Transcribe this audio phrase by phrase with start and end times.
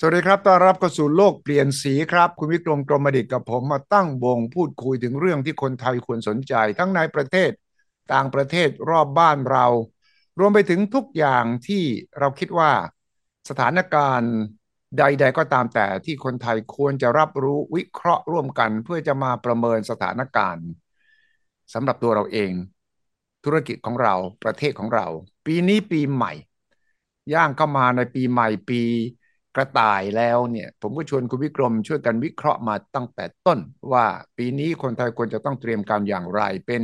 [0.00, 7.50] สวัสดีครับ ต้อนรับเข้าสู่โลกเปลี่ยนสีครับ คุณวิกรมกรมดิตกับผมมาตั้งวงพูดคุยถึงเรื่องที่คนไทยควรสนใจ ทั้งในประเทศ
[8.12, 9.66] ต่างประเทศรอบบ้านเรา
[10.38, 11.84] รวมไปถึงทุกอย่างที่
[12.18, 12.70] เราคิดว่า
[13.48, 14.32] สถานการณ์
[14.98, 20.66] ใด ๆ ก็ตามแต่ที่คนไทยควรจะรับรู้วิเคราะห์ร่วมกันเพื่อจะมาประเมินสถานการณ์
[21.74, 22.52] สำหรับตัวเราเอง
[23.44, 25.06] ธุรกิจของเราประเทศของเรา
[25.46, 26.32] ปีนี้ปีใหม่
[27.34, 28.82] ย่างเข้ามาในปีใหม่ปี
[29.58, 33.58] กระต่ายแล้วเนี่ยผมก็ชวนคุณวิกรมช่วยกันวิเคราะห์มาตั้งแต่ต้น
[33.92, 34.04] ว่า
[34.36, 36.82] ปีนี้คนไทยควรจะต้องเตรียมการอย่างไร เป็น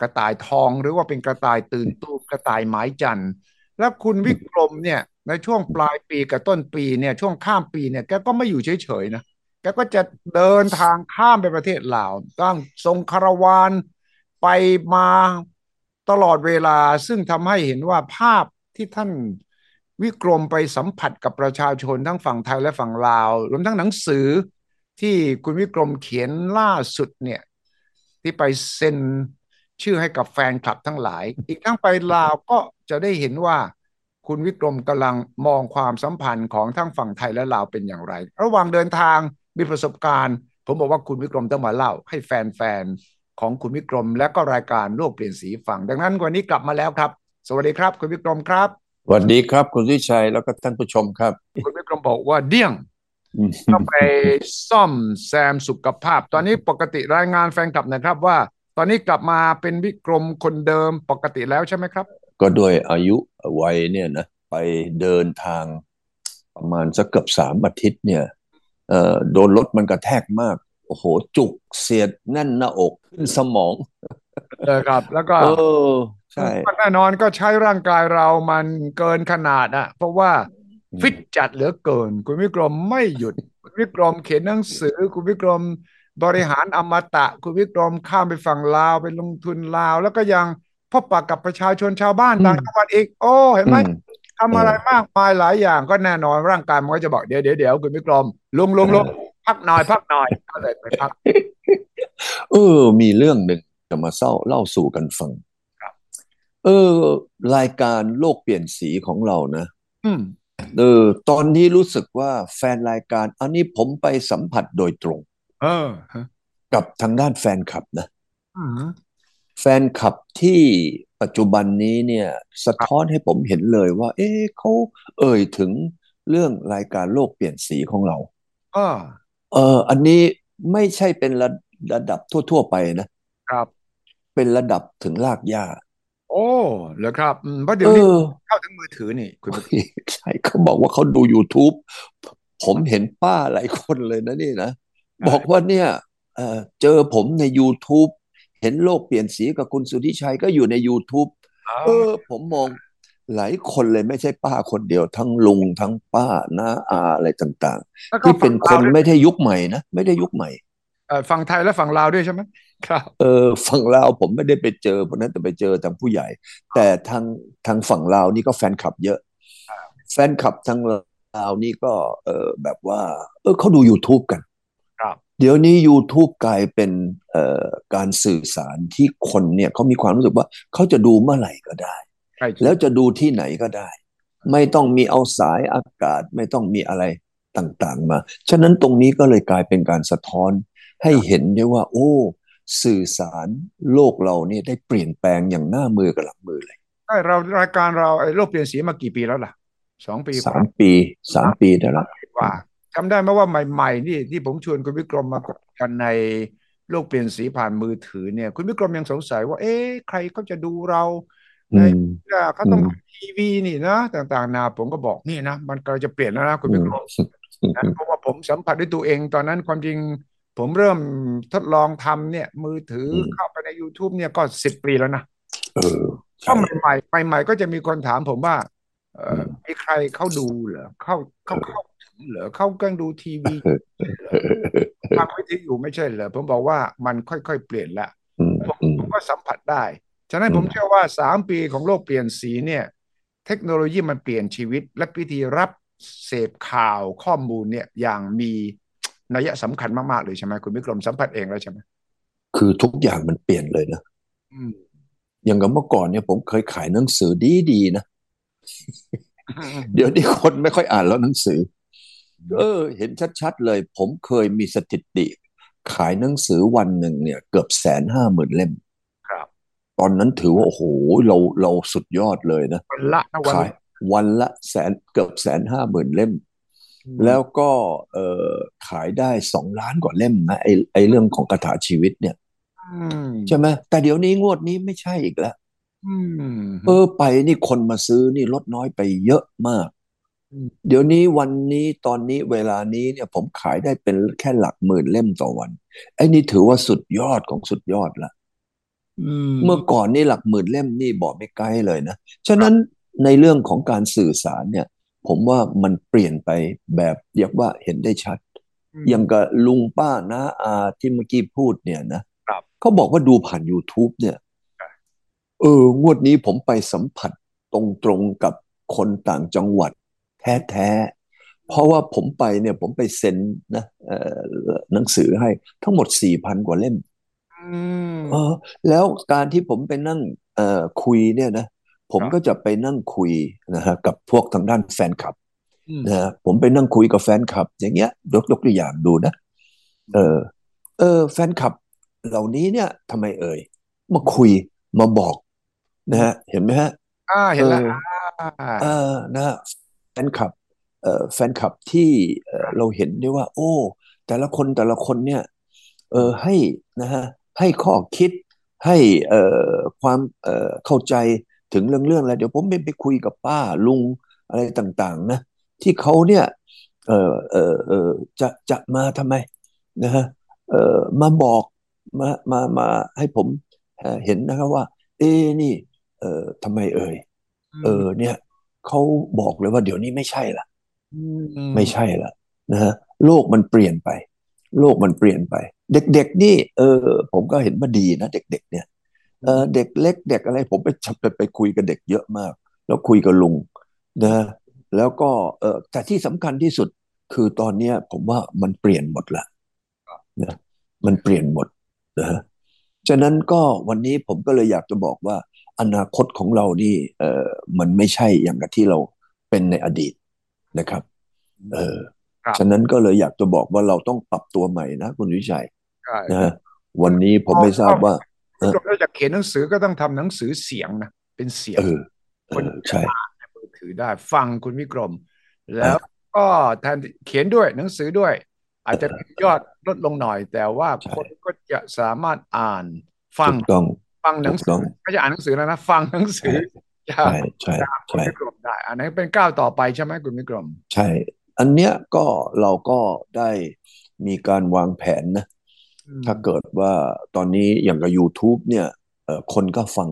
[0.00, 3.30] กระต่ายทองหรือว่าเป็นกระต่ายตื่นตูมกระต่ายไม้จันทร์
[3.78, 9.22] แล้วคุณวิกรมเนี่ยในช่วงปลายปีกับต้นปีเนี่ยช่วงข้ามปีเนี่ยแกก็ไม่อยู่เฉยๆนะ
[9.60, 10.02] แกก็จะ
[10.34, 13.72] เดินทางข้ามไปประเทศลาวต้องทรงคารวาน
[14.42, 14.46] ไป
[14.94, 15.08] มา
[16.10, 18.44] ตลอดเวลาซึ่งทำให้เห็นว่าภาพ
[18.76, 19.10] ที่ท่าน
[20.02, 24.26] วิกรมไปสัมผัสกับประชาชนทั้งฝั่งไทยและฝั่งลาว รวมทั้งหนังสือ
[25.00, 27.40] ที่คุณวิกรมเขียนล่าสุดเนี่ย
[28.22, 28.42] ที่ไป
[28.74, 28.98] เซ็น
[29.82, 32.58] ชื่อให้กับแฟนคลับทั้งหลาย อีกทั้งไปลาวก็
[32.90, 33.58] จะได้เห็นว่า
[34.26, 39.18] คุณวิกรมกำลังมองความสัมพันธ์ของทั้งฝั่งไทยและลาวเป็นอย่างไร ระหว่างเดินทาง
[39.58, 47.10] มีประสบการณ์ ผมบอกว่าคุณวิกรมต้องมาเล่า ให้แฟนๆของคุณวิกรมและก็รายการโลกเปลี่ยนสีฝั่งดังนั้นวันนี้กลับมาแล้วครับ
[47.48, 51.32] สวัสดีครับ คุณวิกรมครับ สวัสดีครับ คุณวิชัยแล้วก็ท่านผู้ชมครับ
[51.64, 52.72] คุณวิกรมบอกว่าเดี่ยง
[53.72, 53.94] ต้องไป
[54.68, 54.92] ซ่อม
[55.26, 58.38] แซมสุขภาพ ตอนนี้ปกติรายงานแฟนคลับนะครับว่า
[58.76, 62.06] ตอนนี้กลับมาเป็นวิกรมคนเดิมปกติแล้วใช่ไหมครับ
[62.40, 63.16] ก็โดยอายุ
[63.60, 64.54] วัยเนี่ยนะไป
[65.00, 65.64] เดินทาง
[66.56, 68.24] ประมาณสักเกือบสามอาทิตย์เนี่ย
[68.88, 71.04] เอ่อโดนรถมันกระแทกมาก โอ้โห
[71.36, 73.74] จุกเสียดแน่นหน้าอกขึ้นสมอง
[74.66, 75.46] เออครับ แล้วก็เอ
[75.88, 75.90] อ
[76.34, 78.66] ใช่แน่นอนก็ใช้ร่างกายเรามัน
[78.98, 80.30] เกินขนาดอะเพราะว่า
[81.02, 85.62] ฟิตจัดเหลือเกิน คุณวิกรมไม่หยุด คุณวิกรมเขียนหนังสือ คุณวิกรม
[86.24, 90.46] บริหารอมตะ คุณวิกรมข้ามไปฝั่งลาวไปลงทุนลาว แล้วก็ยัง
[90.92, 93.76] พบปะกับประชาชนชาวบ้านต่างจังหวัดอีก โอ้ เห็นไหม
[94.38, 98.26] ทำอะไรมากมายหลายอย่างก็แน่นอนร่างกายมันก็จะบอกเดี๋ยวเดี๋ยวเดี๋ยวคุณวิกรม
[98.58, 99.06] ลุงลุงลุง
[99.46, 101.10] พักหน่อยพักหน่อยก็เลยไปพัก
[102.52, 103.60] เออ มีเรื่องหนึ่ง
[103.90, 105.30] จะมาเศร้าเล่าสู่กันฟัง
[106.64, 106.96] เออ
[107.56, 109.66] รายการโลกเปลี่ยนสีของเรานะ
[110.78, 115.18] เออ ตอนนี้รู้สึกว่าแฟนรายการ อันนี้ผมไปสัมผัสโดยตรง
[115.62, 115.88] เออ
[116.74, 118.06] กับทางด้านแฟนคลับนะ
[119.60, 120.60] แฟนคลับที่
[121.22, 122.28] ปัจจุบันนี้เนี่ย
[122.66, 124.72] สะท้อนให้ผมเห็นเลยว่า เอ๊ะเขา
[125.18, 125.70] เอ่ยถึง
[126.30, 128.16] เรื่องรายการโลกเปลี่ยนสีของเรา
[129.52, 130.20] เออ อันนี้
[130.72, 131.48] ไม่ใช่เป็นระ
[131.94, 133.06] ระดับทั่ว ๆ ไปนะ
[133.50, 133.66] ครับ
[134.34, 135.64] เป็นระดับถึงลากหญ้า
[136.32, 136.48] โอ้
[136.98, 137.34] เหรอครับ
[137.64, 138.04] เพราะเดี๋ยวนี้
[138.46, 139.50] เข้าถึงมือถือนี่คุณ
[140.12, 141.74] ใช่เขาบอกว่าเขาดู YouTube
[142.64, 144.70] ผมเห็นป้าหลายคนเลยนะนี่นะ
[145.28, 145.86] บอกว่าเนี่ย
[146.82, 148.10] เจอผมใน YouTube
[148.60, 151.30] เห็นโลกเปลี่ยนสีกับคุณสุทธิชัยก็อยู่ใน YouTube
[151.86, 152.68] เออ ผมมอง
[153.36, 156.26] หลายคนเลยไม่ใช่ป้าคนเดียว ทั้งลุงทั้งป้า
[156.58, 160.50] น้าอาอะไรต่าง ๆ ที่เป็นคนไม่ได้ยุคใหม่นะ ไม่ได้ยุคใหม่
[161.30, 162.40] ฝั่งไทยและฝั่งลาวด้วยใช่ไหม
[162.86, 166.26] ครับเออฝั่งลาวผมไม่ได้ไปเจอเพราะนั้นแต่ไปเจอทางผู้ใหญ่
[166.74, 167.24] แต่ทาง
[167.66, 169.18] ทางฝั่งลาวนี่ก็แฟนคลับเยอะ
[170.12, 171.92] แฟนคลับทางลาวนี่ก็
[172.24, 173.00] เออแบบว่า
[173.42, 174.40] เออเขาดู YouTube กัน
[175.40, 176.90] เดี๋ยวนี้ YouTube กลายเป็น
[177.32, 181.96] เอ่อการสื่อสารที่คนเนี่ยเขามีความรู้สึกว่าเขาจะดูเมื่อไหร่ก็ได้
[182.62, 183.88] แล้วจะดูที่ไหนก็ได้
[184.52, 187.04] ไม่ต้องมีเอาสายอากาศไม่ต้องมีอะไร
[187.56, 188.18] ต่างๆมา
[188.50, 190.52] ฉะนั้นตรงนี้ก็เลยกลายเป็นการสะท้อน
[191.02, 192.10] ให้เห็นได้ว่า โอ้
[192.82, 193.48] สื่อสาร
[193.92, 199.52] โลกเราเนี่ยได้เปลี่ยนแปลงอย่างหน้ามือกับหลังมือเลยใช่เรารายการเราไอ้โลกเปลี่ยนสีมากี่ปีแล้วล่ะ
[200.06, 200.90] สองปีสามปี
[201.34, 202.06] สามปีได้แล้ว
[202.38, 202.50] ว่า
[202.94, 205.40] จำได้ไหมว่าใหม่ๆนี่ที่ผมชวนคุณวิกรมมา
[205.80, 206.06] กันใน
[206.90, 211.04] โลกเปลี่ยนสีผ่านมือถือเนี่ย คุณวิกรมยังสงสัยว่า เอ๊ะใครเขาจะดูเรา
[211.74, 211.80] ใน
[212.54, 212.82] เขาต้อง
[213.16, 217.04] ทีวีนี่นะ ต่างๆ นาผมก็บอกนี่นะ มันกำลังจะเปลี่ยนแล้วนะคุณวิกรม
[217.94, 219.96] เพราะว่าผมสัมผัสด้วยตัวเองตอนนั้นความจริง
[220.58, 220.98] ผมเริ่ม
[221.52, 225.22] ทดลองทำเนี่ย มือถือเข้าไปใน YouTube เนี่ยก็สิบปีแล้วนะ
[225.76, 226.02] เออ
[226.44, 228.56] ถ้าใหม่ใหม่ก็จะมีคนถามผมว่า
[229.16, 231.16] เออมีใครเข้าดูเหรอเข้า
[231.46, 233.54] เข้าเข้าถึงเหรอเข้ากังดูทีวี
[235.18, 238.08] ทางวิทยุไม่ใช่เหรอผมบอกว่ามันค่อยๆเปลี่ยนละ
[238.66, 239.84] ผมผมก็สัมผัสได้
[240.30, 242.84] ฉะนั้นผมเชื่อว่าสามปีของโลกเปลี่ยนสีเนี่ย
[243.46, 245.70] เทคโนโลยีมันเปลี่ยนชีวิต และวิธีรับ
[246.26, 248.52] เสพข่าวข้อมูลเนี่ยอย่างมี
[249.34, 251.78] นัยสำคัญมากๆเลยใช่ไหมคุณวิกรมสัมผัสเองแล้วใช่ไหม
[252.56, 254.00] คือทุกอย่างมันเปลี่ยนเลยนะ
[255.46, 257.30] อย่างกับเมื่อก่อนเนี่ยผมเคยขายหนังสือ
[257.70, 258.04] ดีๆนะ
[259.94, 261.58] เดี๋ยวนี้คนไม่ค่อยอ่านแล้วหนังสือ
[262.58, 265.26] เออ เห็นชัดๆเลย ผมเคยมีสถิติ
[265.94, 268.72] ขายหนังสือวันหนึ่งเนี่ย เกือบแสนห้าหมื่นเล่ม
[269.28, 269.46] ครับ
[269.98, 270.82] ตอนนั้นถือว่าโอ้โห
[271.26, 273.72] เราเราสุดยอดเลยนะวันละนะวันขายละ
[274.12, 276.32] วันละแสนเกือบแสนห้าหมื่นเล่ม
[277.24, 277.70] แล้วก็
[278.12, 278.18] เอ
[278.50, 278.52] อ
[278.88, 282.34] ขายได้สองล้านกว่าเล่มนะไอไอเรื่องของคาถาชีวิตเนี่ย
[282.92, 285.54] อืมใช่ไหมแต่เดี๋ยวนี้งวดนี้ไม่ใช่อีกแล้ว
[286.06, 286.16] อื
[286.58, 289.88] มเออไปนี่คนมาซื้อนี่ลดน้อยไปเยอะมาก
[290.52, 295.70] อืมเดี๋ยวนี้วันนี้ตอนนี้เวลานี้เนี่ยผมขายได้เป็นแค่หลักหมื่นเล่มต่อวัน
[296.16, 298.30] ไอ้นี่ถือว่าสุดยอดของสุดยอดละ
[299.20, 302.16] อืมเมื่อก่อนนี่หลักหมื่นเล่มนี่บอกไม่ไกลเลยนะ
[302.48, 302.74] ฉะนั้น
[303.24, 304.86] ในเรื่องของการสื่อสารเนี่ย
[305.28, 306.50] ผมว่ามันเปลี่ยนไป
[306.96, 308.38] แบบเรียกว่าเห็นได้ชัด
[309.08, 314.36] อย่างกับลุงป้านะอาที่เมื่อกี้พูดเนี่ยนะครับเขาบอกว่าดูผ่าน YouTube เนี่ย
[314.80, 314.90] ครับ
[315.60, 317.32] เอองวดนี้ผมไปสัมผัส
[317.72, 317.74] ต
[318.08, 318.54] รงๆกับ
[318.96, 319.92] คนต่างจังหวัด
[320.40, 323.36] แท้ๆ เพราะว่าผมไปเนี่ยผมไปเซ็น
[323.76, 324.40] นะเอ่อ
[324.92, 325.50] หนังสือให้
[325.82, 326.96] ทั้งหมดสี่พันกว่าเล่ม
[327.58, 327.80] อื
[328.16, 328.52] มเออ
[328.88, 330.20] แล้วการที่ผมไปนั่ง
[330.56, 331.66] เอ่อคุยเนี่ยนะ
[332.12, 333.30] ผมครับก็จะไปนั่งคุย
[333.74, 335.34] นะฮะกับพวกทางด้านแฟนคลับ
[335.88, 339.32] อืมนะฮะผมไปนั่งคุยกับแฟนคลับ อย่างเงี้ยยกยกตัวอย่างดูนะ
[340.14, 340.36] เออ
[340.98, 341.72] เออ แฟนคลับ
[342.28, 343.60] เหล่านี้เนี่ยทำไมเอ่ย
[344.14, 344.50] มาคุย
[344.98, 345.36] มาบอก
[346.10, 346.90] นะฮะเห็นไหมฮะ
[347.30, 347.90] อ่าเห็นแล้วเออ
[348.40, 349.56] อ่าเออนะฮะ
[350.12, 350.50] แฟนคลับ
[351.02, 352.10] เอ่อแฟนคลับที่
[352.46, 353.70] เอ่อเราเห็นได้ว่า โอ้
[354.26, 355.42] แต่ละคนแต่ละคนเนี่ย
[356.12, 356.54] เออให้
[357.00, 357.24] นะฮะ
[357.58, 358.30] ให้ข้อคิด
[358.86, 358.96] ให้
[359.28, 359.72] เอ่อ
[360.02, 361.14] ความเอ่อเข้าใจ
[361.74, 364.02] ถึงเรื่องเรื่องอะไรเดี๋ยวผมไปไปคุยกับป้าลุง
[364.48, 365.38] อะไรต่าง ๆ นะ
[365.82, 366.44] ที่เขาเนี่ย
[367.08, 368.08] เออเออเออ
[368.40, 369.34] จะจะมาทำไม
[370.04, 370.24] นะฮะ
[370.70, 371.64] เออมาบอก
[372.20, 372.86] มามามา
[373.18, 373.46] ให้ผม
[373.98, 374.84] เอ่อเห็นนะครับว่า
[375.18, 375.32] เอ้
[375.62, 375.72] นี่
[376.20, 377.14] เออทำไมเอ่ย
[377.84, 378.34] เออ เนี่ย
[378.86, 379.00] เขา
[379.40, 380.64] บอกเลยว่าเดี๋ยวนี้ไม่ใช่ละ
[381.38, 381.42] ม
[381.74, 382.30] ไม่ใช่ละ
[382.72, 382.92] นะฮะ
[383.26, 384.10] โลกมันเปลี่ยนไป
[384.80, 385.54] โลกมันเปลี่ยนไป
[385.92, 388.86] เด็ก ๆ นี่ เออ ผมก็เห็นว่าดีนะเด็ก ๆ เนี่ย
[389.44, 390.88] เออเด็กเล็กเด็กอะไร ผมไป
[391.20, 392.52] ไปไปคุยกับเด็กเยอะมาก
[392.86, 393.54] แล้วคุยกับลุง
[394.24, 394.44] นะ
[394.96, 395.30] แล้วก็
[395.60, 396.88] เออแต่ที่สำคัญที่สุด
[397.34, 399.44] คือตอนเนี้ย ผมว่ามันเปลี่ยนหมดละ
[400.42, 400.54] นะ
[401.06, 401.66] มันเปลี่ยนหมด
[402.18, 402.40] นะฮะ
[403.08, 405.36] ฉะนั้นก็วันนี้ผมก็เลยอยากจะบอกว่า
[405.80, 407.46] อนาคตของเรานี่เออ
[407.78, 408.98] มันไม่ใช่อย่างกับที่เรา
[409.50, 410.12] เป็นในอดีต
[410.78, 411.02] นะครับ
[411.74, 411.96] เออ
[412.44, 415.66] ครับฉะนั้นก็เลยอยากจะบอกว่าเราต้องปรับตัวใหม่นะคุณวิชัย
[416.06, 416.52] ใช่นะฮะ
[417.02, 418.14] วันนี้ผมไม่ทราบว่า
[418.62, 422.00] เออถ้าจะเขียนหนังสือก็ต้องทำหนังสือเสียงนะเป็นเสียงเออ
[422.48, 423.00] เออใช่
[423.54, 425.12] มือถือได้ฟังคุณวิกรม
[425.76, 425.96] แล้ว
[426.36, 426.46] ก็
[426.80, 428.34] แทนเขียนด้วยหนังสือด้วย
[428.86, 432.84] อาจจะมียอดลดลงหน่อย แต่ว่าใช่คนก็จะสามารถอ่าน
[433.38, 433.84] ฟังถูกต้อง
[434.24, 436.56] ฟังหนังถูกสืต้อองไม่ใช่อ่านหนังสือแล้วนะ ฟังหนังสือ
[437.10, 437.32] จาก
[437.62, 441.08] ใช่ใช่จากคุณใช่วิกรมได้ อันนี้นเป็นก้าวต่อไปใช่ไหมคุณวิกรม ใช่
[441.58, 442.24] อันเนี้ยก็
[442.60, 442.98] เราก็
[443.36, 443.50] ได้
[444.26, 445.61] มีการวางแผนนะอืม
[446.26, 446.92] ถ้าเกิดว่า
[447.36, 448.86] ตอนนี้อย่างกับ YouTube เนี่ย
[449.24, 450.08] เอ่อคนก็ฟัง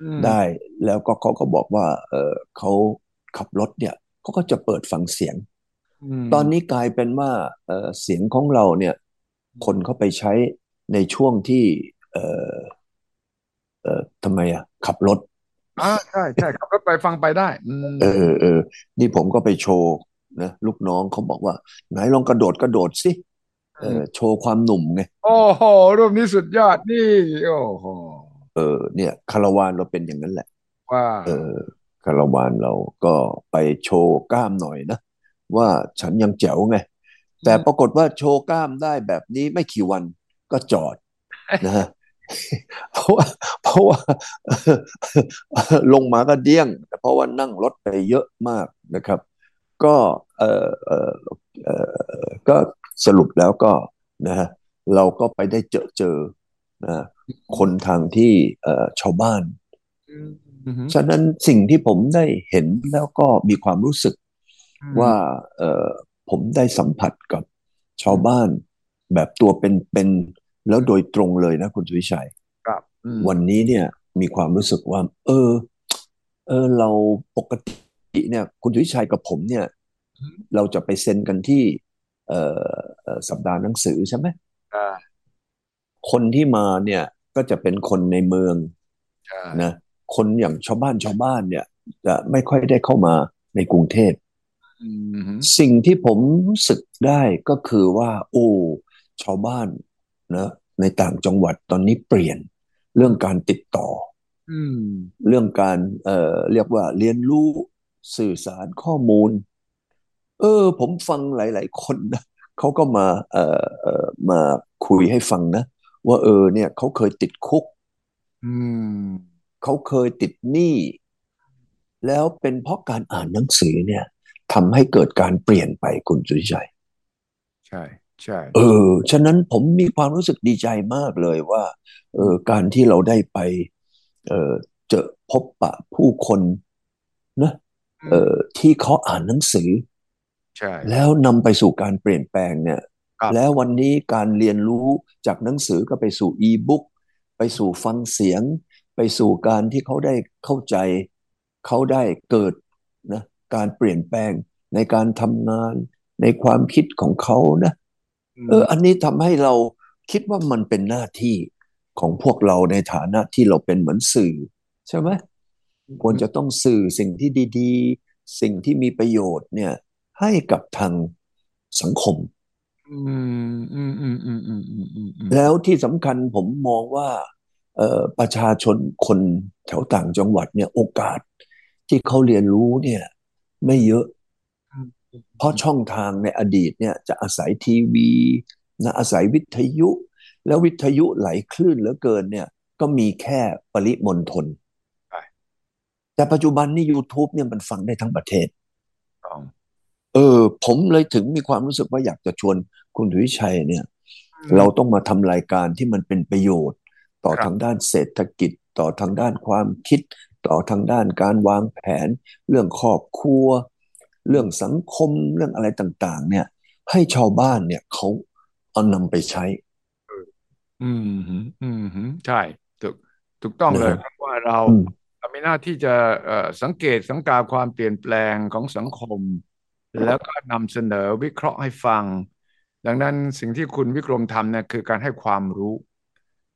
[0.00, 0.40] อืมได้
[0.84, 2.72] แล้วก็เขาก็บอกว่าเออเขา
[3.36, 5.36] ขับรถเนี่ยเขาก็จะเปิดฟังเสียง
[6.30, 7.30] มตอนนี้กลายเป็นว่า
[7.66, 8.94] เอ่อเสียงของเราเนี่ย
[9.64, 10.32] คนเข้าไปใช้
[10.92, 11.64] ในช่วงที่
[12.12, 12.56] เอ่อ
[13.82, 15.18] เอ่อทำไมอะขับรถ
[15.82, 18.58] อ่าใช่ใช่ขับรถไปฟังไปได้อืมเออเออ
[18.98, 19.94] นี่ผมก็ไปโชว์
[20.42, 21.54] นะลูกน้องเขาบอกว่า
[21.90, 23.10] ไหนลองกระโดดกระโดดสิ
[23.80, 25.62] เออโชว์ความหนุ่มไงโอ้โห
[25.98, 27.08] รูปนี้สุดยอดนี่
[27.46, 27.86] โอ้โห
[28.54, 30.48] เออเนี่ยคาราวานเราเป็นอย่างนั้นแหละ
[30.92, 31.54] ว่าเออ
[32.04, 32.72] คาราวานเรา
[33.04, 33.14] ก็
[33.50, 34.98] ไปโชว์กล้ามหน่อยนะ
[35.56, 35.68] ว่า
[36.00, 36.76] ฉันยังแจ๋วไง
[37.44, 40.02] แต่ปรากฏว่าโชว์กล้ามได้แบบนี้ไม่กี่วัน
[40.52, 40.96] ก็จอด
[41.66, 41.86] นะฮะ
[42.92, 43.24] เพราะว่า
[43.62, 43.98] เพราะว่า
[45.94, 46.68] ลงมาก็เดี้ยง
[47.00, 49.20] เพราะว่านั่งรถไปเยอะมากนะครับ
[49.84, 49.96] ก็
[50.38, 51.10] เออเออ
[51.64, 51.70] เอ
[52.24, 52.56] อก็
[53.04, 53.72] สรุปแล้วก็
[54.26, 54.48] นะฮะ
[54.94, 56.16] เราก็ไปได้เจอเจอ
[56.86, 57.04] นะ
[57.58, 59.42] คนทางที่เออชาวบ้าน
[60.10, 60.30] อืม
[60.66, 64.14] อืมฉะนั้นสิ่งที่ผมได้เห็นแล้วก็มีความรู้สึก
[65.00, 65.12] ว่า
[65.58, 65.86] เออ
[66.30, 67.42] ผมได้สัมผัสกับ
[68.02, 68.48] ชาวบ้าน
[69.14, 72.28] แบบตัวเป็นๆแล้วโดยตรงเลยนะคุณสุวิชัย
[72.66, 73.84] ครับอืมวันนี้เนี่ย
[74.20, 75.50] มีความรู้สึกว่า เออ
[76.48, 76.88] เออเรา
[77.36, 79.64] ปกติเนี่ย คุณสุวิชัยกับผมเนี่ย
[80.54, 81.85] เราจะไปเซ็นกันที่เอ่อเอ่อ
[83.28, 84.26] สัปดาห์หนังสือใช่ไหม
[84.74, 84.96] อ่า
[86.10, 87.02] คนที่มาเนี่ย
[87.36, 88.56] ก็จะเป็นคนในเมือง
[89.26, 89.72] ใช่นะ
[90.14, 91.64] คนอย่างชาวบ้านชาวบ้านเนี่ย
[92.06, 93.14] จะไม่ค่อยได้เข้ามา
[93.56, 94.12] ในกรุงเทพ
[94.82, 94.90] อื
[95.28, 96.18] มสิ่งที่ผม
[96.48, 98.48] รู้สึกได้ก็คือว่า โอ้
[99.22, 99.68] ชาวบ้าน
[100.36, 102.38] นะในต่างจังหวัดตอนนี้เปลี่ยน
[102.96, 103.88] เรื่องการติดต่อ
[104.50, 104.80] อืม
[105.28, 107.48] เรื่องการเอ่อเรียกว่าเรียนรู้
[108.16, 109.30] สื่อสารข้อมูล
[110.40, 112.22] เออ ผมฟังหลาย ๆ คนนะ
[112.58, 114.40] เขาก็มาเอ่อเอ่อมา
[114.86, 115.64] คุยให้ฟังนะ
[116.08, 117.64] ว่าเออเนี่ยเขาเคยติดคุก
[118.42, 118.52] อื
[119.06, 120.74] มเขาเคยติดหนี้
[122.06, 124.04] แล้วเป็นเพราะการอ่านหนังสือเนี่ย
[124.52, 126.68] ทำให้เกิดการเปลี่ยนไปคุณสุทธิชัย
[127.68, 127.82] ใช่
[128.22, 131.64] ใช่เออ ฉะนั้นผมมีความรู้สึกดีใจมากเลยว่า
[132.14, 133.38] เออการที่เราได้ไป
[134.28, 134.52] เออ
[134.88, 136.40] เจอพบปะผู้คน
[137.42, 137.52] นะ
[138.00, 139.68] อืมเออที่เขาอ่านหนังสือ
[140.58, 142.80] ใช่แล้วนำไปสู่การเปลี่ยนแปลงเนี่ย
[143.32, 144.88] แล้วครับวันนี้การเรียนรู้
[145.26, 146.82] จากหนังสือก็ไปสู่อีบุ๊ก
[147.38, 148.42] ไปสู่ฟังเสียง
[148.96, 150.76] ไปสู่การที่เขาได้เข้าใจ
[151.66, 152.52] เขาได้เกิด
[153.12, 153.22] นะ
[153.54, 154.32] การเปลี่ยนแปลง
[154.74, 155.74] ในการทำงาน
[156.22, 157.72] ในความคิดของเขานะ
[158.36, 159.54] อืเอออัมนนี้ทำให้เรา
[160.10, 161.36] คิดว่ามันเป็นหน้าที่
[162.00, 164.34] ของพวกเราในฐานะที่เราเป็นเหมือนสื่อ
[164.88, 165.10] ใช่ไหม
[166.02, 167.72] ควรจะต้องสื่อสิ่งที่ดี
[168.04, 169.72] ๆ สิ่งที่มีประโยชน์เนี่ย
[170.20, 170.92] ให้กับทาง
[171.80, 172.16] สังคม
[175.34, 177.08] แล้วที่สำคัญผมมองว่า
[178.18, 179.18] ประชาชนคน
[179.66, 181.20] แถวต่างจังหวัดเนี่ยโอกาส
[181.88, 183.02] ที่เขาเรียนรู้เนี่ย
[183.66, 184.06] ไม่เยอะ
[185.38, 188.10] เพราะช่องทางในอดีตเนี่ยจะอาศัยทีวี
[188.84, 189.90] นะอาศัยวิทยุ
[190.46, 192.46] แล้ววิทยุไหลคลื่นเหลือเกินเนี่ย
[192.80, 193.40] ก็มีแค่
[193.72, 194.44] ปริมณฑล
[196.14, 198.48] แต่ปัจจุบันนี่ YouTube เนี่ยมันฟังได้ทั้งประเทศ
[200.16, 202.56] เออ ผมเลยถึงมีความรู้สึกว่าอยากจะชวน
[202.96, 203.84] คุณถุยชัยเนี่ย
[204.40, 206.78] อืมเราต้องมาทำรายการที่มันเป็นประโยชน์
[207.24, 210.00] ต่อครับทางด้านเศรษฐกิจ ต่อทางด้านความคิด
[210.46, 212.08] ต่อทางด้านการวางแผน
[212.48, 213.46] เรื่องครอบครัว
[214.28, 216.46] เรื่องสังคมเรื่องอะไรต่าง ๆ เนี่ย
[216.90, 218.08] ให้ชาวบ้านเนี่ยเขา
[218.72, 219.44] เอานำไปใช้
[220.80, 222.34] อืมหืมอืมหืมใช่
[222.80, 222.94] ถูก
[223.42, 224.82] ถูกต้องนะฮะเลยเพราะว่าเราอืม
[225.18, 225.88] เรามีหน้าที่จะ
[226.24, 229.20] เอ่อสังเกตสังกาความเปลี่ยนแปลงของสังคม
[230.04, 232.04] แล้วก็นำเสนอวิเคราะห์ให้ฟัง
[232.86, 235.74] ดังนั้นสิ่งที่คุณวิกรมทำเนี่ยคือการให้ความรู้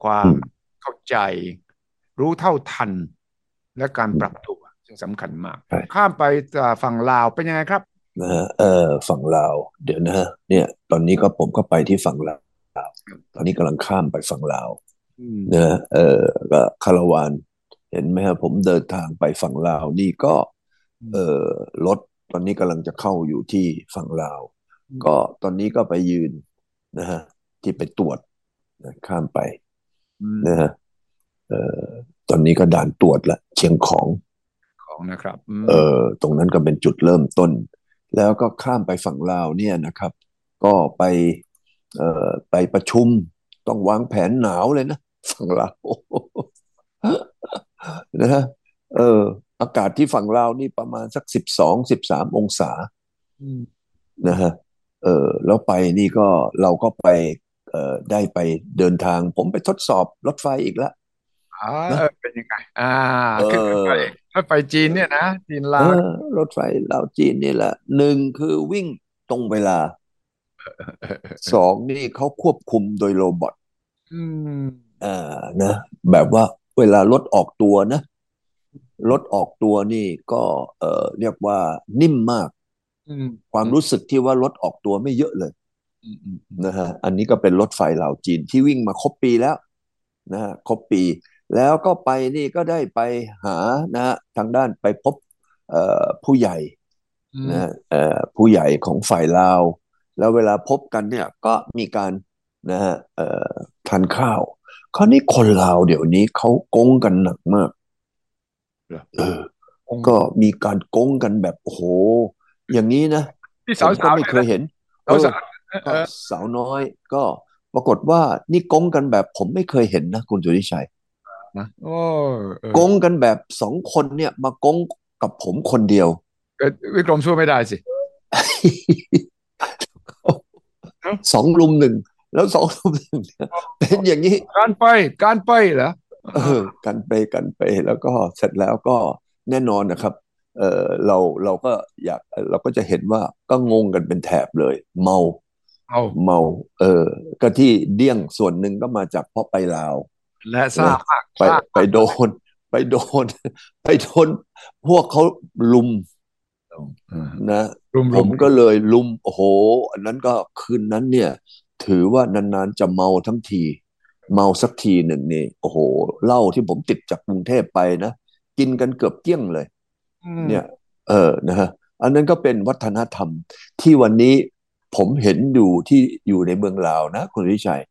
[0.04, 0.38] ความอืม
[0.82, 1.16] เข้าใจ
[2.20, 2.90] รู้เท่าทัน
[3.78, 6.22] และการปรับตัวซึ่งสำคัญมากใช่ข้ามไป
[6.82, 7.82] ฝั่งลาวเป็นยังไงครับ
[8.20, 9.54] นะฮะเออฝั่งลาว
[9.84, 12.40] เดี๋ยวนะฮะเนี่ย ตอนนี้ก็ผมก็ไปที่ฝั่งลาว
[13.34, 14.68] ตอนนี้กำลังข้ามไปฝั่งลาว
[15.18, 16.20] อืมนะเออ
[16.52, 17.32] ก็คาราวาน
[17.92, 20.34] เห็นไหมครับผมเดินทางไปฝั่งลาวนี่ก็
[21.00, 21.44] อืมเออ
[21.86, 21.98] รถ
[22.32, 24.40] ตอนนี้กำลังจะเข้าอยู่ที่ฝั่งลาว
[24.90, 26.32] อืมก็ตอนนี้ก็ไปยืน
[26.98, 27.20] นะฮะ
[27.62, 28.18] ที่ไปตรวจ
[28.84, 29.38] นะข้ามไป
[30.22, 30.70] อืมนะฮะ
[31.48, 31.86] เออ
[32.28, 34.06] ตอนนี้ก็ด่านตรวจละเชียงของ
[34.84, 37.50] ของนะครับอืเอมอตรงนั้นก็เป็นจุดเริ่มต้น
[38.16, 40.12] แล้วก็ข้ามไปฝั่งลาวเนี่ยนะครับ
[40.64, 41.02] ก็ไป
[41.96, 43.06] เอ่อไปประชุม
[43.68, 44.98] ต้องวางแผนหนาวเลยนะ
[45.30, 45.84] ฝั่งลาว
[48.20, 48.42] นะฮะ
[48.96, 49.22] เออ
[49.60, 52.70] อากาศที่ฝั่งลาวนี่ประมาณสักสิบสองสิบสามองศา
[53.42, 53.60] อืม
[54.28, 54.52] นะฮะ
[55.02, 56.26] เออแล้วไปนี่ก็
[56.62, 57.08] เราก็ไป
[57.70, 58.38] เอ่อได้ไป
[58.78, 60.92] เดินทาง ผมไปทดสอบรถไฟอีกแล้ว
[61.60, 62.94] อ่าเอนะอเป็นยังไงอ่า
[63.36, 66.02] เขึ้นรถไฟออรถไฟจีนเนี่ยนะจีนเอลาวอ
[66.38, 66.58] รถไฟ
[66.92, 68.86] ลาวจีนนี่แหละหนึ่งคือวิ่ง
[69.30, 69.78] ตรงเวลา
[71.52, 73.54] สองนี่เขาควบคุมโดยโรบอท
[74.12, 74.22] อื
[74.62, 74.64] ม
[75.04, 75.16] อ่า
[75.62, 75.74] นะ
[76.12, 76.44] แบบว่า
[76.78, 78.00] เวลารถออกตัวนะ
[79.10, 80.42] รถออกตัวนี่ก็
[80.80, 81.58] เออเรียกว่า
[82.00, 82.48] นิ่มมาก
[83.06, 85.52] อืมความอืมรู้สึกที่ว่ารถออกตัวไม่เยอะเลย
[86.02, 89.56] อืมอืมอืมนะฮะอันนี้ก็เป็นรถไฟเหล่าจีนที่วิ่งมาครบปีแล้ว
[90.32, 91.02] นะฮะครบปี
[91.56, 93.00] แล้วก็ไปนี่ก็ได้ไป
[93.44, 93.56] หา
[93.94, 95.14] นะฮะทางด้านไปพบ
[95.70, 96.56] เอ่อผู้ใหญ่
[97.34, 99.62] อืนะฮะมเอ่อผู้ใหญ่ของฝ่ายลาว
[100.18, 102.12] แล้วเวลาพบกันเนี่ยก็มีการ
[102.70, 103.52] นะฮะเอ่อ
[103.88, 104.40] ทานข้าว
[104.96, 107.70] คราวนี้คนลาวเดี๋ยวนี้เขาโกงกันหนักมาก
[108.90, 109.38] เหรอเออ
[109.88, 111.80] องก็มีการโกงกันแบบโอ้โห
[112.72, 113.24] อย่างนี้นะ
[113.66, 114.60] ที่สผมก็าวๆเนี่ยนะไม่เคยเห็น
[115.06, 116.82] เออสาวๆเออเอก็อสาวน้อย
[117.14, 117.22] ก็
[117.74, 118.20] ปรากฏว่า
[118.52, 120.86] นี่โกงกันแบบผมไม่เคยเห็นนะคุณสุริชัย
[121.58, 121.98] นะโอ้
[122.60, 124.76] เออโกงกันแบบสองคนเนี่ยมาโกง
[125.22, 126.08] กับผมคนเดียว
[126.58, 127.76] เออวิกรมสู้ไม่ได้สิ
[128.32, 131.94] เอ้าสองลุมหนึ่ง
[132.34, 134.86] แล้วสองลุมหนึ่งเนี่ยเป็นอย่างนี้ การไป
[135.24, 136.09] การไปเหรอเออ
[136.86, 138.96] กันไปกันไปแล้วก็เสร็จแล้วก็
[139.50, 140.14] แน่นอนนะครับ
[140.58, 141.72] เออเราเราก็
[142.04, 145.18] อยากเราก็จะเห็นว่าก็งงกันเป็นแถบเลย เมา
[145.90, 146.38] เอาเมา
[146.80, 147.06] เออ
[147.40, 149.94] ก็ที่เดี้ยงส่วนหนึ่งก็มาจากเพราะไปลาว
[150.50, 152.28] และซ่านะมากไปซ่าไปโดน
[152.70, 153.26] ไปโดน
[153.82, 154.28] ไปโดน
[154.88, 155.22] พวกเขา
[155.72, 155.88] ลุม
[157.08, 157.62] เออนะ
[157.94, 159.40] รุมรุมผมก็เลยลุม โอ้โห
[159.90, 161.30] อันนั้นก็คืนนั้นเนี่ย
[161.84, 163.62] ถือว่านานๆจะเมาทั้งที
[164.32, 165.78] เมาสักทีหนึ่งนี่โอ้โห
[166.24, 168.12] เหล้าที่ผมติดจากกรุงเทพไปนะ
[168.58, 169.66] กินกันเกือบเกลี้ยงเลย
[170.24, 170.64] อืมเนี่ย
[171.08, 171.68] เออนะฮะ
[172.02, 173.28] อันนั้นก็เป็นวัฒนธรรม
[173.80, 174.34] ที่วันนี้
[174.96, 177.82] ผมเห็นอยู่ที่อยู่ในเมืองลาวนะ คุณวิชัย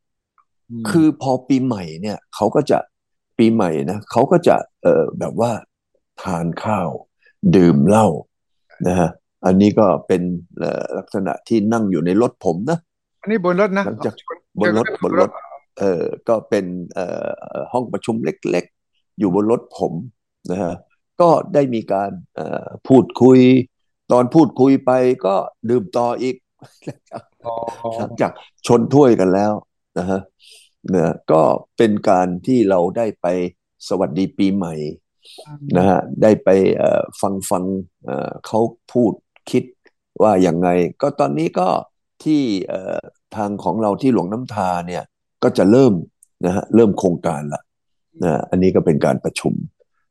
[0.69, 2.77] อืมคือพอปีใหม่เนี่ยเขาก็จะ
[3.37, 5.51] ปีใหม่นะเขาก็จะเออแบบว่า
[6.21, 6.89] ทานข้าว
[7.55, 8.07] ดื่มเหล้า
[8.87, 9.09] นะฮะ
[9.45, 10.21] อันนี้ก็เป็น
[10.59, 12.79] เอ่อลักษณะที่นั่งอยู่ในรถผมนะ
[13.21, 15.29] อันนี้บนรถนะหลังจากชวนบนรถเจอกันบนรถ
[15.79, 19.93] เออก็เป็นเอ่อเอ่อห้องประชุมเล็กๆ อยู่บนรถผม
[20.51, 20.73] นะฮะ
[21.21, 23.39] ก็ได้มีการเอ่อพูดคุย
[24.11, 24.91] ตอนพูดคุยไป
[25.25, 25.35] ก็
[25.69, 26.35] ดื่มต่ออีก
[27.45, 27.53] อ๋อ
[27.97, 28.31] หลังจาก
[28.67, 29.53] ชนถ้วยกันแล้ว
[29.97, 30.19] นะฮะ
[30.89, 31.41] เนี่ยก็
[31.77, 33.27] เป็นการที่เราได้ไป
[33.87, 34.73] สวัสดีปีใหม่
[35.77, 37.63] นะฮะได้ไปเอ่อฟังฟัง
[38.05, 38.59] เอ่อเขา
[38.93, 39.13] พูด
[39.51, 39.63] คิด
[40.21, 40.69] ว่าอย่างไง
[41.01, 41.69] ก็ตอนนี้ก็
[42.23, 42.99] ที่เอ่อ
[43.35, 45.03] ทางของเราที่หลวงน้ำทาเนี่ย
[45.43, 45.93] ก็จะเริ่ม
[46.45, 47.61] นะฮะเริ่มโครงการละ
[48.23, 49.53] นะอันนี้ก็เป็นการประชุม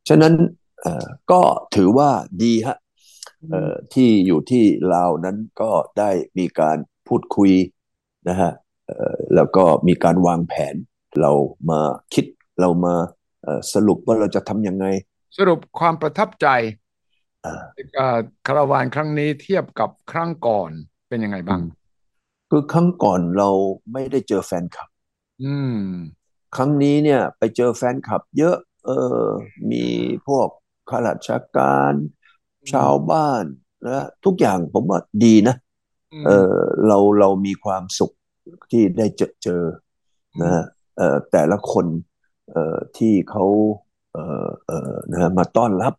[0.09, 0.35] ฉะนั้น
[0.81, 1.41] เอ่อก็
[1.77, 2.11] ถือว่า
[2.43, 2.77] ดีฮะ
[3.51, 6.77] เอ่อที่อยู่ที่ลาวนั้นก็ได้มีการ
[7.09, 7.53] พูดคุย
[8.29, 8.51] นะฮะ
[8.87, 10.75] เอ่อแล้วก็มีการวางแผน
[11.21, 11.33] เรา
[11.71, 11.81] มา
[12.15, 12.25] คิด
[12.61, 12.95] เรามา
[13.45, 14.87] เอ่อสรุปว่าเราจะทำยังไง
[15.39, 16.47] สรุปความประทับใจ
[17.45, 17.63] อ่า
[17.97, 20.71] เอ่อคาราวานครั้งนี้เทียบกับครั้งก่อน
[21.09, 21.61] เป็นยังไงบ้าง
[22.51, 23.51] คือครั้งก่อนเรา
[23.93, 24.89] ไม่ได้เจอแฟนคลับ
[25.43, 25.77] อืม
[26.57, 28.91] ครั้งนี้เนี่ยไปเจอแฟนคลับเยอะ เอ
[29.23, 29.27] อ
[29.71, 29.85] มี
[30.27, 30.49] พวก
[30.89, 31.93] ข้าราชการ
[32.73, 33.45] ชาวบ้าน
[33.87, 35.57] นะทุกอย่างผมว่าดีนะ
[36.13, 36.55] อืมเออ
[36.87, 38.13] เราเรามีความสุข
[38.71, 39.63] ที่ได้เจอเจอ
[40.43, 40.65] นะฮะ
[40.97, 41.87] เออแต่ละคน
[42.51, 43.45] เออที่เขา
[44.13, 45.95] เออเออนะฮะมาต้อนรับ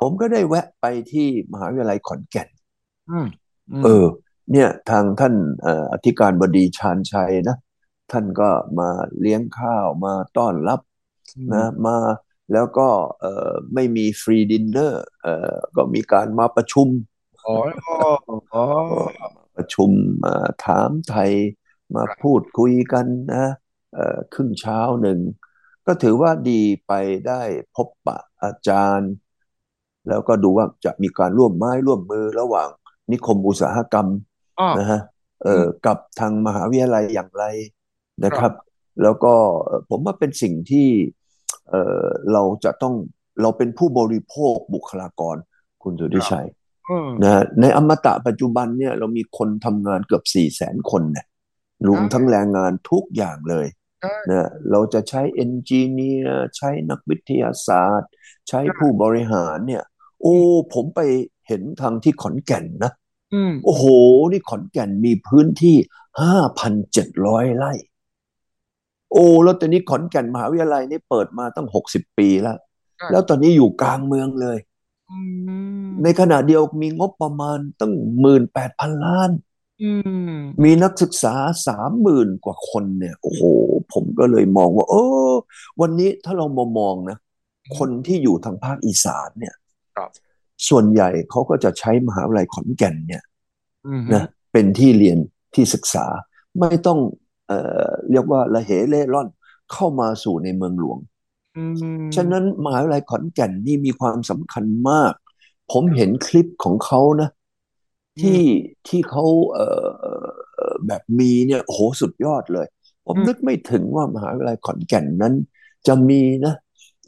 [0.00, 2.48] ผมก็ได้แวะไปที่มหาวิทยาลัยขอนแก่น
[3.10, 3.26] อืม
[3.80, 4.04] มเออ
[4.52, 7.56] เนี่ยทางท่านเอ่ออธิการบดีชาญชัยนะ
[8.12, 8.88] ท่านก็มา
[9.20, 10.80] เลี้ยงข้าวมาต้อนรับ
[11.54, 11.96] นะมา
[12.52, 12.88] แล้วก็
[13.20, 16.88] เอ่อไม่มี free dinner เอ่อก็มีการมาประชุม
[17.46, 17.54] อ๋อ
[18.54, 18.64] อ๋อ
[19.56, 19.90] ประชุม
[20.24, 20.36] มา
[20.66, 21.32] ถามไทย
[21.94, 23.46] มาพูดคุยกันนะ
[23.94, 25.18] เอ่อครึ่งเช้าหนึ่ง
[25.86, 26.92] ก็ถือว่าดีไป
[27.26, 27.42] ได้
[27.76, 29.12] พบปะอาจารย์
[30.08, 32.68] แล้วก็ดูว่าจะมีการร่วมไม้ร่วมมือระหว่าง
[33.10, 34.08] นิคมอุตสาหกรรม
[34.58, 35.00] อ๋อนะฮะ
[35.42, 37.44] เอ่อกับทางมหาวิทยาลัยอย่างไร
[38.24, 38.52] นะครับ
[39.02, 40.88] แล้วก็เอ่อผมว่าเป็นสิ่งที่
[41.70, 42.94] เอ่อเราจะต้อง
[43.42, 45.36] เราเป็นผู้บริโภคบุคลากร
[45.82, 46.48] คุณสุทธิชัย
[46.90, 51.26] อืมนะฮะในอมตะปัจจุบันเนี่ยเรามีคนทำงานเกือบสี่แสนคนเนี่ย
[51.88, 53.66] รวมทั้งแรงงานทุกอย่างเลย
[54.00, 58.10] ใช่นะเราจะใช้เอนจิเนียร์ใช้นักวิทยาศาสตร์
[58.48, 59.84] ใช้ผู้บริหารเนี่ย
[60.22, 60.36] โอ้
[60.74, 61.00] ผมไป
[61.48, 62.92] เห็นทางที่ขอนแก่นนะ
[63.34, 63.84] อืมโอ้โห
[64.32, 65.76] นี่ขอนแก่นมีพื้นที่
[66.20, 67.72] ห้าพันเจ็ดร้อยไร่
[69.12, 72.58] โอ้แล้วตอนนี้ขอนแก่นมหาวิทยาลัยนี่เปิดมาตั้งหกสิบปีแล้ว
[72.98, 74.58] ใช่แล้วตอนนี้อยู่กลางเมืองเลย
[75.10, 75.18] อื
[75.82, 79.30] มในขณะเดียวมีงบประมาณตั้งหมื่นแปดพันล้าน
[79.82, 79.92] อื
[80.32, 81.34] มมีนักศึกษา
[81.66, 83.42] สามหมื่นกว่าคนเนี่ย โอ้โห
[83.92, 84.94] ผมก็เลยมองว่า เอ
[85.30, 85.32] อ
[85.80, 87.18] วันนี้ถ้าเรามามองนะ
[87.78, 89.54] คนที่อยู่ทางภาคอีสานเนี่ย
[89.96, 90.10] ครับ
[90.68, 93.22] ส่วนใหญ่เขาก็จะใช้มหาวิทยาลัยขอนแก่นเนี่ย
[93.86, 95.18] อืมนะเป็นที่เรียน
[95.54, 96.06] ที่ศึกษา
[96.60, 96.98] ไม่ต้อง
[97.50, 99.28] เอ่อเรียกว่าละเหเล่ร่อน
[99.72, 100.98] เข้ามาสู่ในเมืองหลวง
[101.54, 101.80] อืม
[102.14, 105.12] ฉะนั้นมหาวิทยาลัยขอนแก่นนี่มีความสำคัญมาก
[105.72, 107.28] ผมเห็นคลิปของเขานะ
[108.20, 108.40] ที่
[108.88, 112.66] ที่เขาเอ่อเอ่อเอ่อแบบมีเนี่ยโอ้โหสุดยอดเลย
[113.06, 115.34] ผมนึกไม่ถึงว่ามหาวิทยาลัยขอนแก่นนั้น
[115.86, 116.54] จะมีนะ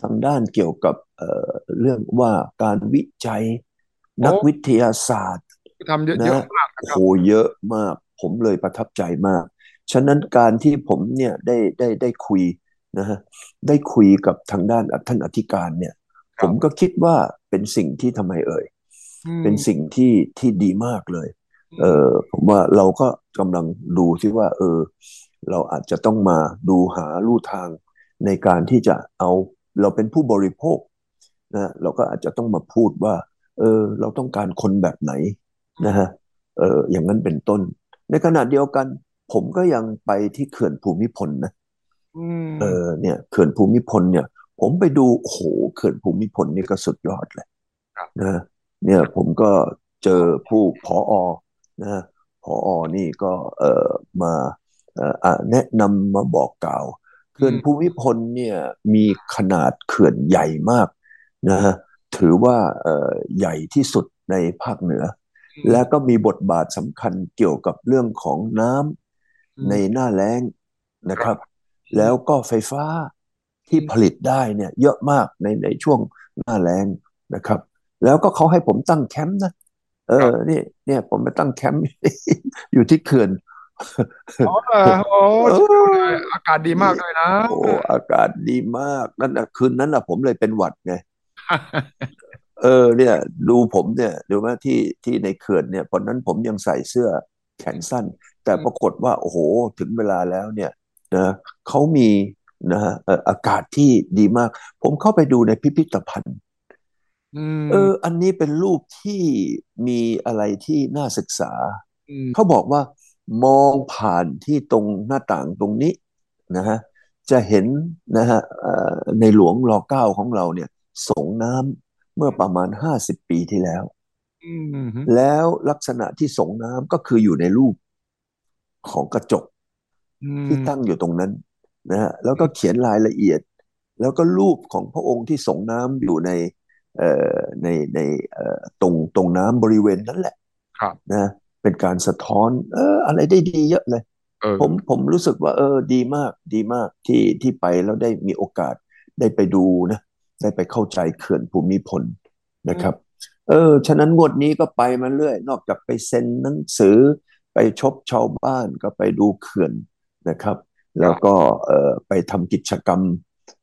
[0.00, 1.50] ทางด้านเกี่ยวกับเอ่อ
[1.80, 3.44] เรื่องว่าการวิจัย
[4.26, 5.48] นักวิทยาศาสตร์
[5.88, 9.44] ทำเยอะนะเยอะมากนะโอ้ครัโหบเยอะมาก ผมเลยประทับใจมาก
[9.92, 12.42] ฉะนั้นการที่ผมเนี่ยได้ได้ได้คุย
[12.98, 13.18] นะฮะ
[13.68, 15.94] ได้คุยกับทางด้านท่านอธิการเนี่ย
[16.38, 17.16] ครับผมก็คิดว่า
[17.50, 18.64] เป็นสิ่งที่ทำไมเอ่ย
[19.26, 21.28] อืมเป็นสิ่งที่ที่ดีมากเลย
[21.80, 23.06] เออผมว่าเราก็
[23.38, 23.66] กำลัง
[23.98, 24.78] ดูที่ว่า เออ
[25.50, 27.68] เราอาจจะต้องมาดูหาลู่ทาง
[28.24, 29.30] ในการที่จะเอา
[29.80, 30.78] เราเป็นผู้บริโภค
[31.54, 33.14] นะเราก็อาจจะต้องมาพูดว่า
[33.58, 35.12] เออ เราต้องการคนแบบไหน
[35.86, 36.08] นะฮะ
[36.58, 37.60] เอออย่างนั้นเป็นต้น
[38.10, 38.86] ในขณะเดียวกัน
[39.32, 41.52] ผมก็ยังไปที่เขื่อนภูมิพลนะ
[42.16, 44.26] อืมเออเนี่ยเขื่อนภูมิพลเนี่ย
[44.60, 45.40] ผมไปดูโอ้โห
[45.76, 47.46] เขื่อนภูมิพลนี่ก็สุดยอดเลย
[47.96, 48.40] ครับนะ
[48.84, 49.50] เนี่ยผมก็
[50.04, 51.12] เจอผู้ผอ
[51.82, 52.02] นะ
[52.44, 53.88] ผอนี่ก็เอ่อ
[54.22, 54.32] มา
[54.96, 56.84] เอ่ออะแนะนำมาบอกกล่าว
[57.34, 58.56] เขื่อนภูมิพลเนี่ย
[58.94, 60.88] มีขนาดเขื่อนใหญ่มาก
[61.50, 61.74] นะฮะ
[62.16, 65.04] ถือว่าเอ่อใหญ่ที่สุดในภาคเหนือ
[65.70, 69.01] และก็มีบทบาทสำคัญเกี่ยวกับเรื่องของน้ำ
[69.68, 70.40] ในหน้าแล้ง
[71.10, 71.36] นะครับ
[71.96, 72.84] แล้วก็ไฟฟ้า
[73.68, 75.98] ที่ผลิตได้เนี่ยเยอะมากในในช่วง
[76.38, 76.86] หน้าแล้ง
[77.34, 77.60] นะครับ
[78.04, 79.52] แล้วก็เขาให้ผมตั้งแคมป์นะ
[80.08, 81.82] เออนี่เนี่ย ผมไปตั้งแคมป์
[82.72, 83.30] อยู่ที่เขื่อน
[84.48, 85.18] อ๋อเหรอโอ้
[85.50, 87.58] เอสุดยอดเลอยอากาศดีมากด้วยนะโอ้
[87.90, 90.94] อากาศดีมากนั่นน่ะคืนนั้นน่ะ ผมเลยเป็นหวัดไง
[92.62, 93.14] เออเนี่ย
[93.48, 97.08] ดูผมเนี่ยดูว่าที่ที่ในเขื่อนเนี่ยตอนนั้นผมยังใส่เสื้อ
[97.58, 98.04] แขนสั้น
[98.44, 99.38] แต่ปรากฏว่าโอ้โห
[99.78, 100.70] ถึงเวลาแล้วเนี่ย
[101.16, 101.32] นะ
[101.68, 102.08] เขามี
[102.72, 104.50] นะฮะเอ่ออากาศที่ดีมาก
[104.82, 106.38] ผมเข้าไปดูในพิพิธภัณฑ์
[107.36, 109.22] อืมเออ อันนี้เป็นรูปที่
[109.86, 111.52] มีอะไรที่น่าศึกษา
[112.10, 112.82] อืมเขาบอกว่า
[113.44, 115.92] มองผ่านที่ตรงหน้าต่างตรงนี้
[116.56, 116.78] นะฮะ
[117.30, 117.66] จะเห็น
[118.16, 120.68] นะฮะเอ่อในหลวงรอเก้าของเราเนี่ย
[121.08, 124.01] ส่งน้ำเมื่อประมาณห้าสิบปีที่แล้วอืม
[125.14, 127.74] แล้วลักษณะที่ส่งน้ำก็คืออยู่ในรูป
[128.90, 129.44] ของกระจก
[130.22, 131.30] อืที่มตั้งอยู่ตรงนั้น
[131.90, 133.40] นะฮะแล้วก็เขียนรายละเอียด
[134.00, 136.30] แล้วก็รูปของพระองค์ที่ส่งน้ำอยู่ใน
[136.98, 138.00] เอ่อในใน
[138.32, 140.34] เอ่อตรงตรงน้ำบริเวณนั้นแหละ
[140.78, 141.24] ครับนะ
[141.62, 144.02] เป็นการสะท้อน เออ อะไรได้ดีเยอะเลย
[144.40, 148.74] เออผมผมรู้สึกว่า เออ ดีมาก ดีมากที่ที่ไปแล้วได้มีโอกาส
[149.20, 150.00] ได้ไปดูนะ
[150.42, 152.02] ได้ไปเข้าใจเขื่อนภูมิพล
[152.70, 152.94] นะครับ
[153.48, 156.96] เออ ฉะนั้นงวดนี้ก็ไปมาเรื่อย นอกจากไปเซ็นหนังสือ
[157.54, 159.72] ไปชบชาวบ้านก็ไปดูเขื่อน
[160.28, 160.56] นะครับ
[161.00, 163.00] แล้วก็เอ่อไปทำกิจกรรม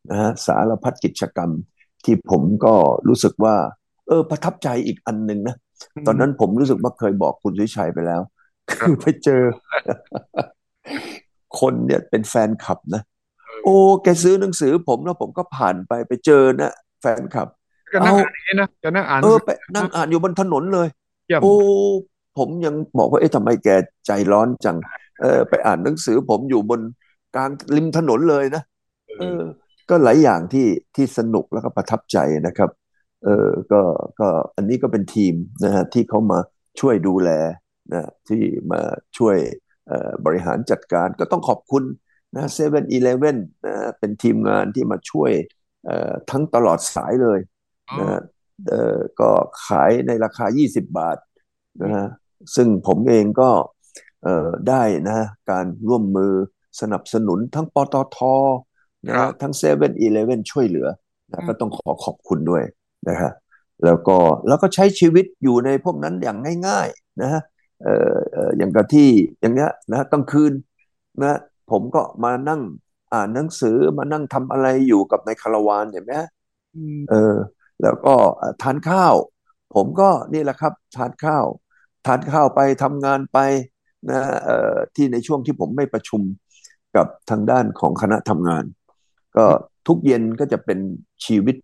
[0.09, 1.49] นะฮะสารพัดกิจกรรม
[2.05, 2.73] ที่ผมก็
[3.07, 3.55] รู้สึกว่า
[4.07, 5.55] เออ ประทับใจอีกอันหนึ่งนะ
[6.05, 8.21] ตอนนั้นผมรู้สึกว่าเคยบอกคุณสุวิชัยไปแล้ว
[8.81, 9.41] คือไปเจอ
[11.59, 13.01] คนเนี่ยเป็นแฟนคลับนะ
[13.63, 17.47] โอ้ แกซื้อหนังสือผมแล้วผมก็ผ่านไปไปเจอนะแฟนคลับ
[17.93, 20.87] ก็นั่งเอาอ่านอย่างนี้นะจะนั่งอ่านเออไปนั่งอ่านอยู่บนถนนเลย
[21.27, 21.53] เยี่ยมโอ้
[22.37, 23.69] ผมยังบอกว่าเอ๊ะทำไมแก
[24.05, 24.77] ใจร้อนจัง
[25.21, 26.81] เออ ไปอ่านหนังสือผมอยู่บน
[27.35, 28.63] กลางริมถนนเลยนะ
[29.19, 29.41] เออ
[29.89, 32.69] ก็หลายอย่างที่ที่สนุกแล้วก็ประทับใจนะครับ
[33.23, 33.81] เออก็
[34.19, 36.39] ก็อันนี้ก็เป็นทีมนะฮะที่เขามา
[36.79, 37.29] ช่วยดูแล
[37.93, 38.81] นะที่มา
[39.17, 39.37] ช่วย
[39.87, 41.83] เอ่อบริหารจัดการก็ต้องขอบคุณ
[42.35, 45.31] นะเซเว่นอีเลฟเว่นนะเป็นทีมงานที่มาช่วย
[45.85, 47.58] เอ่อทั้งตลอดสายเลยอ๋อ
[47.97, 48.19] นะฮะ
[48.69, 49.29] เออก็
[49.65, 51.17] ขายในราคา 20 บาท
[51.81, 52.05] นะฮะ
[52.55, 53.49] ซึ่งผมเองก็
[54.23, 56.33] เอ่อได้นะ การร่วมมือ
[56.81, 58.17] สนับสนุนทั้งปตท
[59.07, 60.87] นะครัฮะบทั้งเซเว่นอีเลฟเว่นช่วยเหลือ
[61.31, 62.63] อืนะก็ต้องขอขอบคุณด้วย
[63.09, 63.31] นะฮะ
[63.85, 67.41] แล้วก็แล้วก็ใช้ชีวิตอยู่ในพวกนั้นอย่างง่าย ๆ นะฮะ
[67.83, 69.09] เอ่อเอ่ออย่างกับที่
[69.41, 70.53] อย่างเงี้ยนะกลางคืน
[71.23, 71.33] นะ
[71.71, 72.61] ผมก็มานั่ง
[73.13, 76.29] อ่านหนังสือมานั่งทำอะไรอยู่กับในคาราวานเห็นไหมฮะ
[76.73, 77.35] อืมเออ
[77.83, 79.15] แล้วก็เอ่อทานข้าว
[79.75, 81.45] ผมก็นี่แหละครับทานข้าว
[82.05, 83.37] ทานข้าวไปทำงานไป
[84.09, 86.21] นะเอ่อที่ในช่วงที่ผมไม่ประชุม
[86.95, 88.63] กับทางด้านของคณะทำงาน
[89.37, 89.45] ก็
[89.87, 90.79] ทุกเย็นก็จะเป็น
[91.25, 91.55] ชีวิต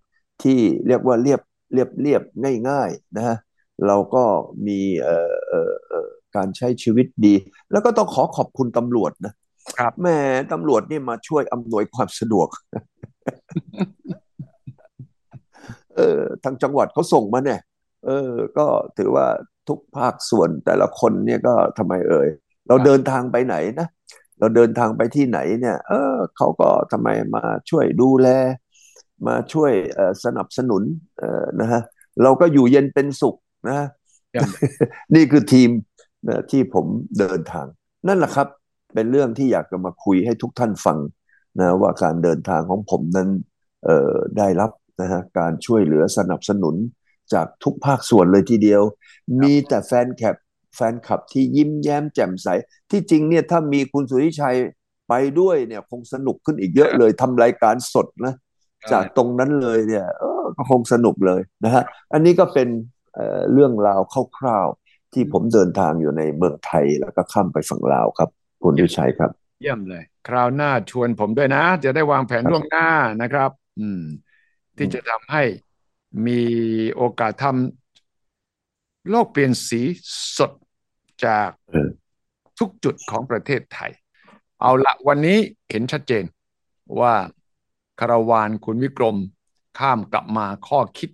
[0.43, 1.41] ที่เรียกว่าเรียบ
[1.73, 2.21] เรียบเรียบ
[2.69, 3.37] ง่ายๆนะฮะ
[3.87, 4.23] เราก็
[4.67, 7.35] มีเอ่อเอ่อเอ่อการใช้ชีวิตดี
[7.71, 9.33] แล้วก็ต้องขอขอบคุณตำรวจนะ
[9.79, 10.17] ครับแหม่
[10.51, 12.47] ตำรวจนี่มาช่วยอำนวยความสะดวก
[15.95, 17.59] เออทางจังหวัดเขาส่งมาเนี่ย
[18.05, 18.65] เออ ก็
[18.97, 19.27] ถือว่า
[19.67, 22.27] ทุกภาคส่วนแต่ละคนเนี่ยก็ทำไมเอ่ย
[22.67, 23.87] เราเดินทางไปไหนนะ
[24.39, 28.27] เราเดินทางไปที่ไหนเนี่ย เออเขาก็ทำไมมาช่วยดูแล
[29.27, 30.83] มาช่วยเอ่อสนับสนุน
[31.19, 31.81] เอ่อนะฮะ
[32.23, 33.35] เราก็อยู่เย็นเป็นสุข
[33.69, 33.79] นะ
[34.31, 34.47] เยี่ยม
[35.15, 35.69] นี่คือทีม
[36.27, 36.85] นะที่ผม
[37.19, 37.67] เดินทาง
[38.07, 38.47] นั่นแหละครับ
[38.93, 40.97] เป็นเรื่องที่อยากจะมาคุยให้ทุกท่านฟัง
[41.59, 43.29] นะว่าการเดินทางของผมนั้น
[43.85, 46.75] เอ่อได้รับ นะฮะการช่วยเหลือสนับสนุน
[47.33, 48.81] จากทุกภาคส่วนเลยทีเดียว
[49.41, 50.35] มีแต่แฟนคลับ
[50.75, 52.47] แฟนคลับที่ยิ้มแย้มแจ่มใส
[52.91, 54.57] ที่จริงเนี่ยถ้ามีคุณสุริชัย
[55.09, 58.33] ไปด้วยเนี่ยคงสนุกขึ้นอีกเยอะเลยทำรายการสดนะ
[58.91, 62.67] จากตรงนั้นเลยเนี่ยเออก็คงสนุกเลยนะฮะอันนี้ก็เป็น
[63.15, 64.01] เอ่อเรื่องราว
[64.37, 68.29] คร่าวๆที่ผมเดินทางอยู่ในเมืองไทยแล้วก็ข้ามไปฝั่งลาวครับ
[68.63, 69.31] คุณวิชัยครับ
[69.61, 72.89] เยี่ยมเลย คราวหน้าชวนผมด้วยนะ จะได้วางแผนครับล่วงหน้า
[73.21, 74.01] นะครับ อืม
[74.77, 75.43] ที่จะทำให้
[76.27, 76.41] มี
[76.95, 79.81] โอกาสทำโลกเปลี่ยนสี
[80.37, 80.51] สด
[81.25, 81.89] จากเออ
[82.59, 83.91] ทุกจุดของประเทศไทย
[84.61, 85.37] เอาละวันนี้
[85.69, 86.23] เห็นชัดเจน
[86.99, 87.13] ว่า
[87.99, 89.17] คาราวานคุณวิกรม
[89.79, 91.09] ข้ามกลับมาข้อคิด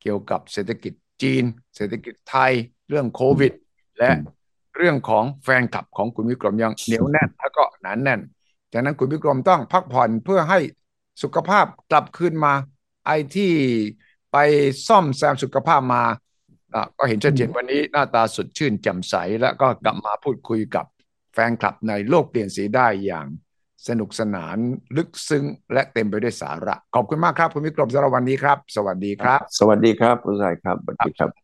[0.00, 0.92] เกี่ยวกับเศรษฐกิจ
[1.22, 1.44] จีน
[1.76, 2.52] เศรษฐกิจไทย
[2.88, 3.52] เรื่องโควิด
[3.98, 4.40] และอืม
[4.76, 8.20] เรื่องของแฟนคลับของคุณวิกรมยังเหนียวแน่นแล้วก็หนานแน่น
[8.72, 10.58] จากนั้นคุณวิกรมต้องพักผ่อนเพื่อให้
[11.22, 12.52] สุขภาพกลับคืนมา
[13.06, 13.52] ไอ้ที่
[14.32, 14.36] ไป
[14.88, 16.04] ซ่อมแซมสุขภาพมา
[16.98, 20.86] ก็เห็นชัดเจนวันนี้หน้าตาสดชื่นแจ่มใส แล้วก็กลับมาพูดคุยกับ
[21.34, 23.26] แฟนคลับในโลกเปลี่ยนสีได้อย่าง
[23.88, 24.56] สนุกสนาน
[24.96, 31.39] ลึกซึ้ง และเต็มไปด้วยสาระ ขอบคุณมากครับ คุณวิกรมสำหรับวันนี้ครับ สวัสดีครับ สวัสดีครับคุณชายครับสวัสดีครับ